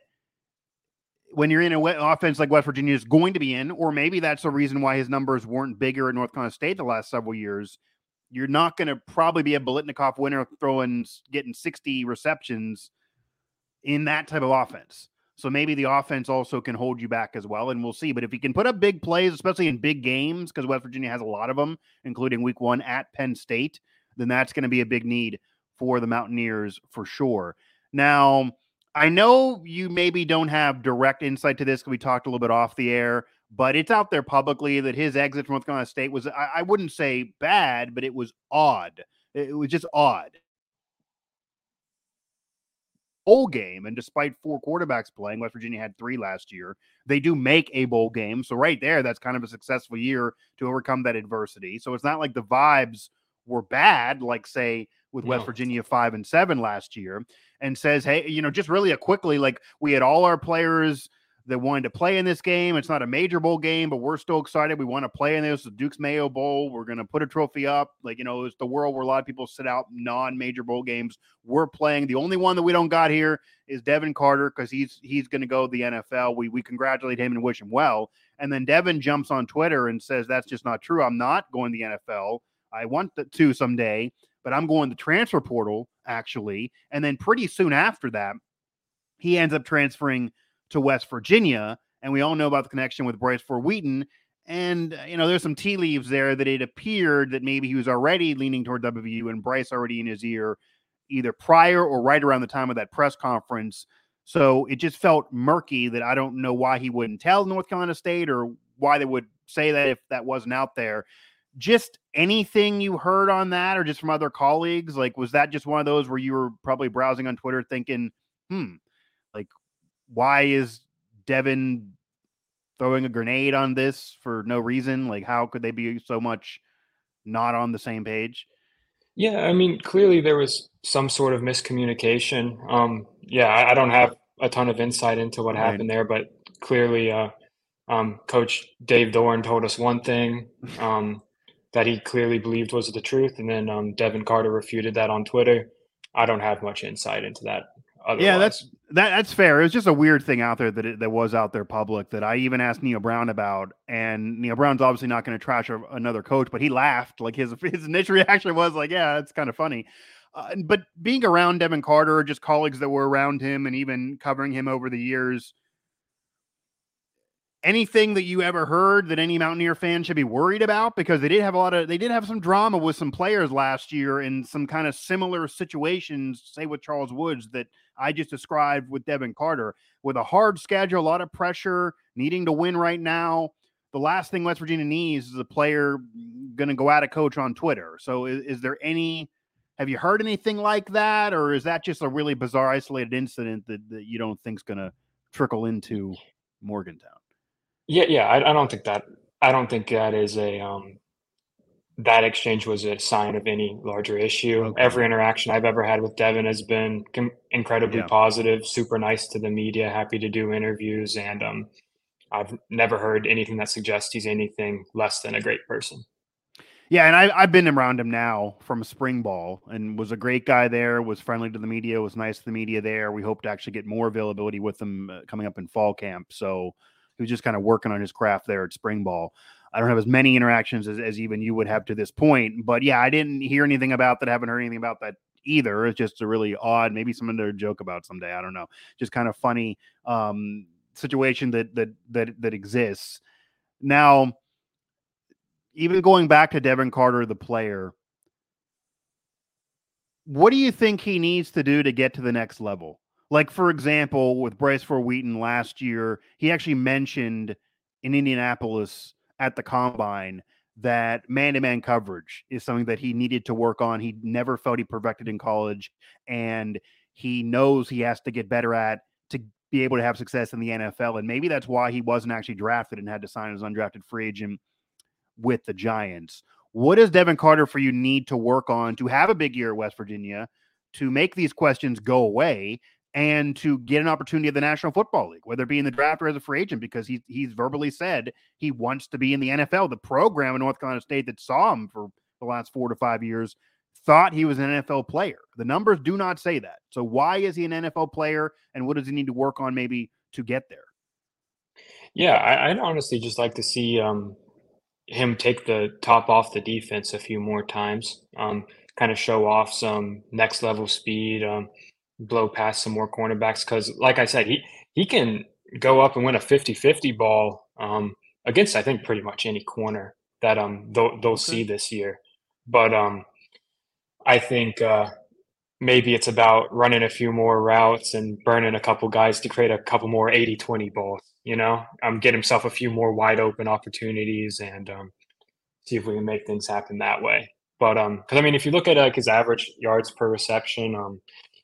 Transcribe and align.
when 1.32 1.50
you're 1.50 1.62
in 1.62 1.74
an 1.74 1.82
offense 1.82 2.40
like 2.40 2.52
West 2.52 2.66
Virginia 2.66 2.94
is 2.94 3.06
going 3.06 3.34
to 3.34 3.40
be 3.40 3.56
in, 3.56 3.72
or 3.72 3.92
maybe 3.92 4.20
that's 4.20 4.44
the 4.44 4.52
reason 4.52 4.82
why 4.82 4.98
his 4.98 5.10
numbers 5.10 5.48
weren't 5.48 5.80
bigger 5.80 6.10
at 6.10 6.16
North 6.16 6.32
Carolina 6.32 6.52
State 6.52 6.78
the 6.78 6.84
last 6.84 7.10
several 7.10 7.34
years. 7.34 7.80
You're 8.30 8.48
not 8.48 8.78
going 8.78 8.88
to 8.88 8.98
probably 9.08 9.44
be 9.44 9.56
a 9.56 9.60
Biletnikoff 9.60 10.20
winner 10.20 10.48
throwing 10.60 11.06
getting 11.32 11.54
60 11.54 12.06
receptions 12.06 12.92
in 13.84 14.06
that 14.06 14.28
type 14.28 14.44
of 14.44 14.52
offense. 14.52 15.10
So 15.36 15.50
maybe 15.50 15.74
the 15.74 15.86
offense 15.86 16.30
also 16.30 16.62
can 16.62 16.76
hold 16.76 17.02
you 17.02 17.08
back 17.08 17.32
as 17.36 17.48
well, 17.48 17.72
and 17.72 17.84
we'll 17.84 17.94
see. 17.94 18.12
But 18.12 18.24
if 18.24 18.32
he 18.32 18.38
can 18.38 18.54
put 18.54 18.68
up 18.68 18.80
big 18.80 19.02
plays, 19.02 19.34
especially 19.34 19.68
in 19.68 19.78
big 19.78 20.04
games, 20.04 20.52
because 20.52 20.68
West 20.68 20.84
Virginia 20.84 21.10
has 21.10 21.22
a 21.22 21.26
lot 21.26 21.50
of 21.50 21.56
them, 21.56 21.78
including 22.04 22.44
Week 22.44 22.62
One 22.62 22.82
at 22.82 23.12
Penn 23.14 23.34
State, 23.34 23.80
then 24.16 24.28
that's 24.28 24.54
going 24.54 24.64
to 24.64 24.70
be 24.70 24.82
a 24.82 24.86
big 24.86 25.06
need 25.06 25.40
for 25.80 26.00
the 26.00 26.08
Mountaineers 26.08 26.80
for 26.92 27.06
sure. 27.06 27.56
Now, 27.92 28.52
I 28.94 29.10
know 29.10 29.64
you 29.66 29.90
maybe 29.90 30.24
don't 30.24 30.50
have 30.50 30.84
direct 30.84 31.24
insight 31.24 31.58
to 31.58 31.66
this 31.66 31.82
because 31.82 31.92
we 31.92 31.98
talked 31.98 32.28
a 32.28 32.30
little 32.30 32.40
bit 32.40 32.52
off 32.52 32.76
the 32.76 32.92
air, 32.92 33.26
but 33.56 33.76
it's 33.76 33.90
out 33.90 34.12
there 34.12 34.22
publicly 34.22 34.80
that 34.82 34.94
his 34.94 35.16
exit 35.16 35.48
from 35.48 35.54
North 35.54 35.66
Carolina 35.66 35.88
State 35.88 36.12
was, 36.12 36.28
I, 36.28 36.50
I 36.58 36.62
wouldn't 36.62 36.92
say 36.92 37.34
bad, 37.40 37.96
but 37.96 38.04
it 38.04 38.14
was 38.14 38.34
odd. 38.52 39.04
It 39.34 39.58
was 39.58 39.70
just 39.70 39.86
odd 39.96 40.30
bowl 43.26 43.48
game. 43.48 43.86
And 43.86 43.96
despite 43.96 44.36
four 44.42 44.60
quarterbacks 44.62 45.14
playing, 45.16 45.40
West 45.40 45.54
Virginia 45.54 45.80
had 45.80 45.98
three 45.98 46.18
last 46.18 46.52
year. 46.52 46.76
They 47.06 47.20
do 47.20 47.36
make 47.36 47.70
a 47.74 47.86
bowl 47.86 48.10
game. 48.10 48.44
So, 48.44 48.56
right 48.56 48.80
there, 48.80 49.04
that's 49.04 49.20
kind 49.20 49.38
of 49.38 49.44
a 49.44 49.48
successful 49.48 49.98
year 49.98 50.34
to 50.60 50.68
overcome 50.68 51.04
that 51.04 51.16
adversity. 51.16 51.80
So, 51.80 51.94
it's 51.94 52.04
not 52.04 52.20
like 52.20 52.34
the 52.34 52.44
vibes 52.44 53.10
were 53.46 53.62
bad, 53.62 54.22
like, 54.22 54.48
say, 54.48 54.88
with 55.12 55.26
no. 55.26 55.30
West 55.30 55.46
Virginia 55.46 55.84
five 55.84 56.14
and 56.14 56.26
seven 56.26 56.60
last 56.60 56.96
year, 56.96 57.26
and 57.62 57.78
says, 57.78 58.04
hey, 58.04 58.28
you 58.28 58.42
know, 58.42 58.52
just 58.52 58.70
really 58.70 58.96
quickly, 58.98 59.38
like, 59.38 59.62
we 59.80 59.92
had 59.92 60.02
all 60.02 60.26
our 60.26 60.38
players 60.38 61.10
that 61.48 61.60
wanted 61.60 61.84
to 61.84 61.90
play 61.90 62.18
in 62.18 62.26
this 62.26 62.42
game. 62.42 62.78
It's 62.78 62.88
not 62.88 63.02
a 63.02 63.08
major 63.08 63.40
bowl 63.40 63.58
game, 63.58 63.90
but 63.90 63.98
we're 63.98 64.18
still 64.18 64.40
excited. 64.40 64.80
We 64.80 64.86
want 64.86 65.04
to 65.04 65.10
play 65.10 65.36
in 65.36 65.44
this. 65.44 65.64
The 65.64 65.72
Duke's 65.72 66.00
Mayo 66.00 66.30
Bowl. 66.30 66.70
We're 66.70 66.86
going 66.86 67.00
to 67.00 67.06
put 67.06 67.22
a 67.22 67.28
trophy 67.28 67.68
up. 67.68 67.92
Like, 68.02 68.18
you 68.18 68.24
know, 68.24 68.46
it's 68.46 68.56
the 68.58 68.66
world 68.66 68.96
where 68.96 69.04
a 69.04 69.06
lot 69.06 69.20
of 69.20 69.26
people 69.26 69.46
sit 69.46 69.68
out 69.68 69.88
non 69.92 70.38
major 70.38 70.64
bowl 70.64 70.84
games. 70.84 71.18
We're 71.44 71.68
playing. 71.68 72.08
The 72.08 72.16
only 72.16 72.38
one 72.38 72.56
that 72.56 72.64
we 72.64 72.72
don't 72.72 72.88
got 72.88 73.12
here 73.12 73.42
is 73.68 73.82
Devin 73.82 74.14
Carter 74.14 74.54
because 74.56 74.72
he's 74.72 75.00
he's 75.02 75.28
going 75.28 75.42
to 75.42 75.48
go 75.48 75.68
to 75.68 75.72
the 75.72 75.82
NFL. 75.82 76.38
We, 76.38 76.48
we 76.48 76.62
congratulate 76.62 77.20
him 77.20 77.34
and 77.34 77.44
wish 77.44 77.62
him 77.62 77.70
well. 77.70 78.10
And 78.40 78.52
then 78.52 78.64
Devin 78.64 79.02
jumps 79.02 79.30
on 79.30 79.46
Twitter 79.46 79.90
and 79.90 80.02
says, 80.02 80.28
That's 80.28 80.48
just 80.48 80.64
not 80.64 80.82
true. 80.82 81.04
I'm 81.04 81.18
not 81.18 81.52
going 81.52 81.74
to 81.74 81.78
the 81.78 81.98
NFL. 81.98 82.40
I 82.72 82.86
want 82.86 83.12
to 83.34 83.54
someday, 83.54 84.14
but 84.44 84.54
I'm 84.54 84.66
going 84.66 84.90
to 84.90 84.96
transfer 84.96 85.42
portal 85.42 85.90
actually. 86.08 86.72
And 86.92 87.04
then 87.04 87.18
pretty 87.18 87.48
soon 87.48 87.74
after 87.74 88.10
that, 88.12 88.36
he 89.18 89.38
ends 89.38 89.54
up 89.54 89.64
transferring 89.64 90.32
to 90.74 90.82
West 90.82 91.10
Virginia. 91.10 91.80
And 92.02 92.12
we 92.12 92.22
all 92.22 92.36
know 92.36 92.48
about 92.48 92.66
the 92.66 92.70
connection 92.70 93.06
with 93.06 93.20
Bryce 93.20 93.42
Ford 93.42 93.64
Wheaton. 93.64 94.06
And, 94.46 94.94
uh, 94.94 95.04
you 95.08 95.16
know, 95.16 95.28
there's 95.28 95.42
some 95.42 95.56
tea 95.56 95.78
leaves 95.78 96.10
there 96.10 96.36
that 96.36 96.48
it 96.48 96.62
appeared 96.62 97.32
that 97.32 97.44
maybe 97.44 97.68
he 97.68 97.76
was 97.76 97.88
already 97.88 98.36
leaning 98.36 98.64
toward 98.64 98.84
WVU 98.84 99.30
and 99.30 99.42
Bryce 99.42 99.72
already 99.72 100.02
in 100.02 100.06
his 100.06 100.24
ear, 100.26 100.58
either 101.10 101.32
prior 101.32 101.84
or 101.84 102.02
right 102.02 102.24
around 102.24 102.42
the 102.42 102.48
time 102.48 102.70
of 102.70 102.76
that 102.76 102.92
press 102.92 103.16
conference. 103.16 103.88
So 104.26 104.66
it 104.66 104.78
just 104.78 104.98
felt 104.98 105.32
murky 105.32 105.90
that 105.90 106.04
I 106.04 106.16
don't 106.16 106.42
know 106.42 106.54
why 106.54 106.80
he 106.80 106.90
wouldn't 106.90 107.22
tell 107.22 107.46
North 107.46 107.68
Carolina 107.68 107.96
State 107.96 108.30
or 108.30 108.52
why 108.78 108.98
they 108.98 109.06
would 109.06 109.26
say 109.46 109.72
that 109.72 109.90
if 109.90 110.00
that 110.10 110.26
wasn't 110.26 110.54
out 110.54 110.76
there. 110.76 111.06
Just 111.58 112.00
anything 112.16 112.82
you 112.82 112.98
heard 112.98 113.30
on 113.30 113.52
that 113.52 113.78
or 113.78 113.84
just 113.84 114.00
from 114.00 114.10
other 114.10 114.30
colleagues? 114.30 114.98
Like, 114.98 115.18
was 115.18 115.32
that 115.32 115.52
just 115.52 115.68
one 115.68 115.80
of 115.80 115.86
those 115.86 116.10
where 116.10 116.18
you 116.18 116.34
were 116.34 116.50
probably 116.64 116.88
browsing 116.88 117.28
on 117.28 117.38
Twitter 117.38 117.64
thinking, 117.64 118.12
hmm, 118.50 118.76
why 120.14 120.44
is 120.44 120.82
Devin 121.26 121.94
throwing 122.80 123.06
a 123.06 123.10
grenade 123.10 123.54
on 123.54 123.74
this 123.74 124.18
for 124.22 124.44
no 124.46 124.60
reason? 124.60 125.08
Like, 125.08 125.26
how 125.26 125.48
could 125.48 125.62
they 125.62 125.72
be 125.72 126.00
so 126.00 126.20
much 126.20 126.60
not 127.26 127.56
on 127.56 127.72
the 127.72 127.80
same 127.80 128.04
page? 128.04 128.48
Yeah, 129.16 129.46
I 129.46 129.54
mean, 129.54 129.80
clearly 129.80 130.22
there 130.22 130.38
was 130.38 130.70
some 130.84 131.08
sort 131.10 131.34
of 131.34 131.42
miscommunication. 131.42 132.58
Um, 132.72 133.08
yeah, 133.22 133.48
I, 133.48 133.72
I 133.72 133.74
don't 133.74 133.92
have 133.92 134.16
a 134.42 134.50
ton 134.50 134.70
of 134.70 134.80
insight 134.80 135.18
into 135.18 135.44
what 135.44 135.56
right. 135.56 135.72
happened 135.72 135.90
there, 135.90 136.04
but 136.04 136.34
clearly, 136.60 137.12
uh, 137.12 137.30
um, 137.88 138.20
Coach 138.28 138.68
Dave 138.84 139.12
Doeren 139.12 139.44
told 139.44 139.66
us 139.66 139.78
one 139.78 140.02
thing 140.02 140.48
um, 140.80 141.22
that 141.74 141.86
he 141.86 142.00
clearly 142.00 142.40
believed 142.40 142.74
was 142.74 142.92
the 142.92 143.02
truth, 143.02 143.40
and 143.40 143.50
then 143.50 143.70
um, 143.70 143.94
Devin 143.94 144.26
Carter 144.26 144.52
refuted 144.52 144.96
that 144.96 145.10
on 145.10 145.26
Twitter. 145.26 145.70
I 146.16 146.26
don't 146.26 146.40
have 146.40 146.64
much 146.64 146.84
insight 146.84 147.24
into 147.24 147.44
that. 147.46 147.64
Otherwise. 148.06 148.26
Yeah, 148.26 148.38
that's 148.38 148.68
that, 148.94 149.10
that's 149.10 149.34
fair. 149.34 149.60
It 149.60 149.64
was 149.64 149.72
just 149.72 149.88
a 149.88 149.94
weird 149.94 150.24
thing 150.24 150.40
out 150.42 150.60
there 150.60 150.70
that 150.70 150.86
it, 150.86 151.00
that 151.00 151.10
was 151.10 151.34
out 151.34 151.52
there 151.52 151.66
public 151.66 152.12
that 152.12 152.24
I 152.24 152.36
even 152.38 152.62
asked 152.62 152.84
Neal 152.84 153.00
Brown 153.00 153.30
about, 153.30 153.74
and 153.88 154.40
Neal 154.40 154.56
Brown's 154.56 154.82
obviously 154.82 155.08
not 155.08 155.26
going 155.26 155.38
to 155.38 155.44
trash 155.44 155.70
a, 155.70 155.82
another 155.92 156.22
coach, 156.22 156.50
but 156.52 156.62
he 156.62 156.70
laughed. 156.70 157.20
Like 157.20 157.36
his 157.36 157.54
his 157.62 157.86
initial 157.86 158.14
reaction 158.16 158.54
was 158.54 158.74
like, 158.74 158.92
"Yeah, 158.92 159.18
it's 159.18 159.32
kind 159.32 159.50
of 159.50 159.56
funny." 159.56 159.88
Uh, 160.36 160.56
but 160.66 160.84
being 161.02 161.26
around 161.26 161.58
Devin 161.60 161.82
Carter, 161.82 162.24
just 162.24 162.42
colleagues 162.42 162.80
that 162.80 162.90
were 162.90 163.10
around 163.10 163.42
him, 163.42 163.66
and 163.66 163.76
even 163.76 164.18
covering 164.22 164.52
him 164.52 164.68
over 164.68 164.92
the 164.92 165.00
years, 165.00 165.56
anything 167.64 168.14
that 168.14 168.24
you 168.24 168.44
ever 168.44 168.68
heard 168.68 169.10
that 169.10 169.18
any 169.18 169.40
Mountaineer 169.40 169.74
fan 169.74 170.04
should 170.04 170.16
be 170.16 170.24
worried 170.24 170.62
about? 170.62 170.96
Because 170.96 171.20
they 171.20 171.30
did 171.30 171.42
have 171.42 171.56
a 171.56 171.58
lot 171.58 171.74
of, 171.74 171.88
they 171.88 171.98
did 171.98 172.12
have 172.12 172.28
some 172.28 172.40
drama 172.40 172.78
with 172.78 172.96
some 172.96 173.12
players 173.12 173.52
last 173.52 173.92
year 173.92 174.22
in 174.22 174.44
some 174.44 174.68
kind 174.68 174.86
of 174.86 174.94
similar 174.96 175.48
situations, 175.48 176.44
say 176.54 176.68
with 176.68 176.82
Charles 176.82 177.12
Woods 177.12 177.50
that 177.50 177.68
I 177.98 178.12
just 178.12 178.30
described 178.30 178.90
with 178.90 179.06
Devin 179.06 179.34
Carter, 179.34 179.76
with 180.02 180.18
a 180.18 180.24
hard 180.24 180.60
schedule, 180.60 181.00
a 181.00 181.02
lot 181.02 181.22
of 181.22 181.32
pressure, 181.32 181.94
needing 182.16 182.46
to 182.46 182.52
win 182.52 182.76
right 182.78 183.00
now. 183.00 183.52
The 183.92 184.00
last 184.00 184.32
thing 184.32 184.44
West 184.44 184.60
Virginia 184.60 184.86
needs 184.86 185.28
is 185.28 185.38
a 185.38 185.46
player 185.46 186.00
going 186.56 186.70
to 186.70 186.74
go 186.74 186.90
out 186.90 187.04
of 187.04 187.12
coach 187.12 187.38
on 187.38 187.54
Twitter. 187.54 187.98
So, 188.00 188.26
is, 188.26 188.44
is 188.44 188.62
there 188.62 188.78
any? 188.82 189.30
Have 189.80 189.90
you 189.90 189.98
heard 189.98 190.22
anything 190.22 190.58
like 190.58 190.92
that, 190.92 191.34
or 191.34 191.54
is 191.54 191.64
that 191.64 191.84
just 191.84 192.02
a 192.02 192.08
really 192.08 192.36
bizarre, 192.36 192.70
isolated 192.70 193.14
incident 193.14 193.66
that, 193.68 193.88
that 193.90 194.06
you 194.06 194.20
don't 194.20 194.40
think 194.44 194.60
is 194.60 194.64
going 194.64 194.78
to 194.78 194.92
trickle 195.34 195.66
into 195.66 196.16
Morgantown? 196.62 197.10
Yeah, 197.88 198.06
yeah. 198.08 198.28
I, 198.28 198.50
I 198.50 198.54
don't 198.54 198.70
think 198.70 198.84
that. 198.86 199.06
I 199.42 199.52
don't 199.52 199.70
think 199.70 199.88
that 199.90 200.14
is 200.14 200.38
a 200.38 200.60
um, 200.60 201.00
that 202.00 202.24
exchange 202.24 202.66
was 202.66 202.86
a 202.86 202.98
sign 202.98 203.36
of 203.36 203.46
any 203.46 203.80
larger 203.84 204.18
issue. 204.18 204.64
Okay. 204.64 204.82
Every 204.82 205.06
interaction 205.06 205.52
I've 205.52 205.66
ever 205.66 205.84
had 205.84 206.02
with 206.02 206.16
Devin 206.16 206.46
has 206.46 206.62
been 206.62 207.04
com- 207.14 207.32
incredibly 207.52 208.00
yeah. 208.00 208.08
positive, 208.08 208.66
super 208.66 208.98
nice 208.98 209.28
to 209.28 209.40
the 209.40 209.50
media, 209.50 209.90
happy 209.90 210.18
to 210.20 210.30
do 210.30 210.54
interviews, 210.54 211.18
and 211.18 211.44
um, 211.44 211.68
I've 212.32 212.58
never 212.70 212.98
heard 212.98 213.28
anything 213.28 213.58
that 213.58 213.70
suggests 213.70 214.12
he's 214.12 214.26
anything 214.26 214.86
less 214.96 215.22
than 215.22 215.36
a 215.36 215.42
great 215.42 215.66
person. 215.68 216.04
Yeah, 216.90 217.08
and 217.08 217.16
I, 217.16 217.42
have 217.42 217.52
been 217.52 217.68
around 217.68 218.00
him 218.00 218.12
now 218.12 218.56
from 218.60 218.84
spring 218.84 219.22
ball, 219.22 219.62
and 219.68 219.98
was 219.98 220.12
a 220.12 220.18
great 220.18 220.46
guy 220.46 220.68
there. 220.68 221.02
Was 221.02 221.20
friendly 221.20 221.50
to 221.50 221.60
the 221.60 221.68
media, 221.68 222.02
was 222.02 222.16
nice 222.16 222.40
to 222.40 222.46
the 222.46 222.52
media 222.52 222.82
there. 222.82 223.12
We 223.12 223.22
hope 223.22 223.42
to 223.44 223.50
actually 223.50 223.74
get 223.74 223.86
more 223.86 224.08
availability 224.08 224.60
with 224.60 224.82
him 224.82 225.10
uh, 225.10 225.22
coming 225.28 225.48
up 225.48 225.58
in 225.58 225.68
fall 225.68 225.94
camp. 225.94 226.28
So 226.32 226.72
he 227.18 227.24
was 227.24 227.30
just 227.30 227.44
kind 227.44 227.56
of 227.56 227.64
working 227.64 227.92
on 227.92 228.02
his 228.02 228.12
craft 228.12 228.48
there 228.48 228.64
at 228.64 228.74
spring 228.74 229.04
ball. 229.04 229.34
I 229.74 229.80
don't 229.80 229.90
have 229.90 229.98
as 229.98 230.06
many 230.06 230.36
interactions 230.36 230.88
as, 230.88 231.00
as 231.00 231.20
even 231.20 231.42
you 231.42 231.56
would 231.56 231.68
have 231.68 231.86
to 231.86 231.96
this 231.96 232.12
point. 232.12 232.66
But 232.66 232.84
yeah, 232.84 233.00
I 233.00 233.10
didn't 233.10 233.42
hear 233.42 233.64
anything 233.64 233.92
about 233.92 234.20
that. 234.20 234.30
Haven't 234.30 234.50
heard 234.50 234.60
anything 234.60 234.78
about 234.78 235.00
that 235.02 235.16
either. 235.46 235.88
It's 235.88 235.98
just 235.98 236.22
a 236.22 236.28
really 236.28 236.56
odd, 236.56 236.94
maybe 236.94 237.14
something 237.14 237.38
to 237.38 237.54
joke 237.54 237.82
about 237.82 238.06
someday. 238.06 238.34
I 238.34 238.42
don't 238.42 238.54
know. 238.54 238.68
Just 239.00 239.12
kind 239.12 239.28
of 239.28 239.36
funny 239.36 239.78
um, 240.06 240.68
situation 240.94 241.52
that 241.52 241.74
that 241.76 241.90
that 242.12 242.42
that 242.42 242.54
exists. 242.54 243.22
Now, 243.82 244.34
even 245.74 246.02
going 246.02 246.28
back 246.28 246.52
to 246.52 246.62
Devin 246.62 246.92
Carter, 246.92 247.26
the 247.26 247.36
player, 247.36 247.94
what 250.26 250.52
do 250.52 250.58
you 250.58 250.72
think 250.72 251.02
he 251.02 251.20
needs 251.20 251.52
to 251.52 251.64
do 251.64 251.84
to 251.84 251.92
get 251.92 252.14
to 252.14 252.22
the 252.22 252.32
next 252.32 252.62
level? 252.62 253.00
Like, 253.30 253.50
for 253.50 253.70
example, 253.72 254.40
with 254.40 254.58
Bryce 254.58 254.84
Ford 254.84 255.04
Wheaton 255.04 255.40
last 255.40 255.82
year, 255.82 256.20
he 256.38 256.52
actually 256.52 256.76
mentioned 256.76 257.56
in 258.04 258.14
Indianapolis 258.14 259.16
at 259.44 259.56
the 259.56 259.64
combine 259.64 260.42
that 260.78 261.30
man 261.30 261.54
to 261.54 261.62
man 261.62 261.82
coverage 261.82 262.46
is 262.50 262.64
something 262.64 262.86
that 262.86 262.98
he 262.98 263.14
needed 263.14 263.46
to 263.46 263.54
work 263.54 263.82
on. 263.82 264.00
He 264.00 264.16
never 264.24 264.58
felt 264.58 264.80
he 264.80 264.86
perfected 264.86 265.28
in 265.28 265.38
college, 265.38 265.92
and 266.28 266.80
he 267.14 267.44
knows 267.44 267.90
he 267.90 268.00
has 268.00 268.22
to 268.22 268.32
get 268.32 268.50
better 268.50 268.74
at 268.74 269.02
to 269.30 269.40
be 269.72 269.84
able 269.84 269.98
to 269.98 270.04
have 270.04 270.18
success 270.18 270.54
in 270.54 270.60
the 270.60 270.70
NFL. 270.70 271.20
And 271.20 271.28
maybe 271.28 271.48
that's 271.48 271.68
why 271.68 271.92
he 271.92 272.02
wasn't 272.02 272.34
actually 272.34 272.56
drafted 272.56 273.00
and 273.00 273.08
had 273.08 273.22
to 273.22 273.28
sign 273.28 273.54
as 273.54 273.62
undrafted 273.62 274.06
free 274.08 274.28
agent 274.28 274.60
with 275.38 275.64
the 275.66 275.74
Giants. 275.74 276.44
What 276.72 276.96
does 276.96 277.12
Devin 277.12 277.38
Carter 277.38 277.68
for 277.68 277.80
you 277.80 277.92
need 277.92 278.28
to 278.28 278.38
work 278.38 278.70
on 278.70 278.96
to 278.96 279.08
have 279.08 279.30
a 279.30 279.36
big 279.36 279.56
year 279.56 279.70
at 279.70 279.76
West 279.76 279.98
Virginia 279.98 280.48
to 280.94 281.12
make 281.12 281.36
these 281.36 281.54
questions 281.54 282.00
go 282.00 282.20
away 282.20 282.80
and 283.14 283.56
to 283.58 283.78
get 283.80 284.02
an 284.02 284.08
opportunity 284.08 284.48
at 284.48 284.54
the 284.54 284.62
National 284.62 284.92
Football 284.92 285.32
League, 285.32 285.42
whether 285.44 285.64
it 285.64 285.70
be 285.70 285.80
in 285.80 285.86
the 285.86 285.92
draft 285.92 286.22
or 286.22 286.28
as 286.28 286.36
a 286.36 286.40
free 286.40 286.62
agent, 286.62 286.82
because 286.82 287.08
he, 287.08 287.22
he's 287.28 287.54
verbally 287.54 287.92
said 287.92 288.34
he 288.58 288.72
wants 288.72 289.08
to 289.08 289.18
be 289.18 289.34
in 289.34 289.40
the 289.40 289.50
NFL. 289.50 289.90
The 289.90 289.98
program 289.98 290.56
in 290.56 290.60
North 290.60 290.80
Carolina 290.80 291.02
State 291.02 291.28
that 291.28 291.40
saw 291.40 291.74
him 291.74 291.90
for 291.92 292.08
the 292.40 292.48
last 292.48 292.74
four 292.74 292.90
to 292.90 292.96
five 292.96 293.24
years 293.24 293.56
thought 294.06 294.34
he 294.34 294.46
was 294.46 294.60
an 294.60 294.82
NFL 294.82 295.08
player. 295.08 295.38
The 295.58 295.66
numbers 295.66 296.00
do 296.04 296.18
not 296.18 296.40
say 296.40 296.60
that. 296.60 296.80
So 296.90 297.04
why 297.04 297.38
is 297.38 297.56
he 297.56 297.66
an 297.66 297.72
NFL 297.72 298.12
player 298.14 298.52
and 298.74 298.88
what 298.88 298.98
does 298.98 299.08
he 299.08 299.14
need 299.14 299.28
to 299.28 299.34
work 299.34 299.60
on 299.60 299.76
maybe 299.76 300.10
to 300.34 300.44
get 300.44 300.64
there? 300.70 300.84
Yeah, 302.14 302.34
I, 302.34 302.70
would 302.70 302.80
honestly 302.80 303.20
just 303.20 303.40
like 303.40 303.56
to 303.56 303.64
see 303.64 304.00
um, 304.00 304.36
him 305.08 305.36
take 305.36 305.66
the 305.66 305.98
top 306.02 306.30
off 306.30 306.54
the 306.54 306.62
defense 306.62 307.14
a 307.14 307.20
few 307.20 307.40
more 307.40 307.64
times, 307.64 308.22
um, 308.38 308.66
kind 308.98 309.12
of 309.12 309.18
show 309.18 309.48
off 309.48 309.74
some 309.74 310.24
next 310.32 310.62
level 310.62 310.88
speed. 310.88 311.44
Um, 311.44 311.70
blow 312.28 312.48
past 312.48 312.84
some 312.84 312.94
more 312.94 313.10
cornerbacks 313.10 313.66
because, 313.66 313.92
like 313.98 314.20
I 314.20 314.26
said, 314.26 314.48
he 314.48 314.64
he 314.94 315.06
can 315.06 315.46
go 315.80 316.02
up 316.02 316.16
and 316.16 316.24
win 316.24 316.36
a 316.36 316.40
50-50 316.40 317.18
ball 317.18 317.68
um, 317.80 318.14
against 318.46 318.76
I 318.76 318.84
think 318.84 319.04
pretty 319.04 319.22
much 319.22 319.46
any 319.46 319.64
corner 319.64 320.16
that 320.42 320.58
um 320.58 320.90
they'll 320.92 321.20
they'll 321.22 321.32
okay. 321.32 321.42
see 321.42 321.64
this 321.64 321.92
year. 321.92 322.20
But 322.68 322.94
um, 322.94 323.26
I 324.26 324.40
think 324.40 324.82
uh, 324.82 325.10
maybe 325.82 326.14
it's 326.14 326.28
about 326.28 326.74
running 326.74 327.04
a 327.04 327.10
few 327.10 327.32
more 327.32 327.62
routes 327.62 328.14
and 328.14 328.38
burning 328.46 328.76
a 328.76 328.80
couple 328.80 329.10
guys 329.10 329.40
to 329.42 329.50
create 329.50 329.72
a 329.72 329.80
couple 329.80 330.08
more 330.08 330.32
80-20 330.32 330.94
balls. 330.94 331.22
You 331.44 331.58
know, 331.58 331.84
um, 332.02 332.20
get 332.20 332.34
himself 332.34 332.64
a 332.64 332.70
few 332.70 332.90
more 332.90 333.14
wide 333.14 333.42
open 333.42 333.68
opportunities 333.68 334.62
and 334.64 334.90
um, 334.90 335.12
see 335.86 335.98
if 335.98 336.06
we 336.06 336.16
can 336.16 336.24
make 336.24 336.48
things 336.48 336.68
happen 336.68 337.00
that 337.00 337.22
way. 337.22 337.50
But 337.80 337.98
um, 337.98 338.18
because 338.18 338.38
I 338.38 338.42
mean, 338.42 338.56
if 338.56 338.66
you 338.66 338.72
look 338.72 338.88
at 338.88 338.96
like 338.96 339.16
his 339.16 339.28
average 339.28 339.70
yards 339.78 340.10
per 340.12 340.30
reception, 340.30 340.96
um, 340.96 341.20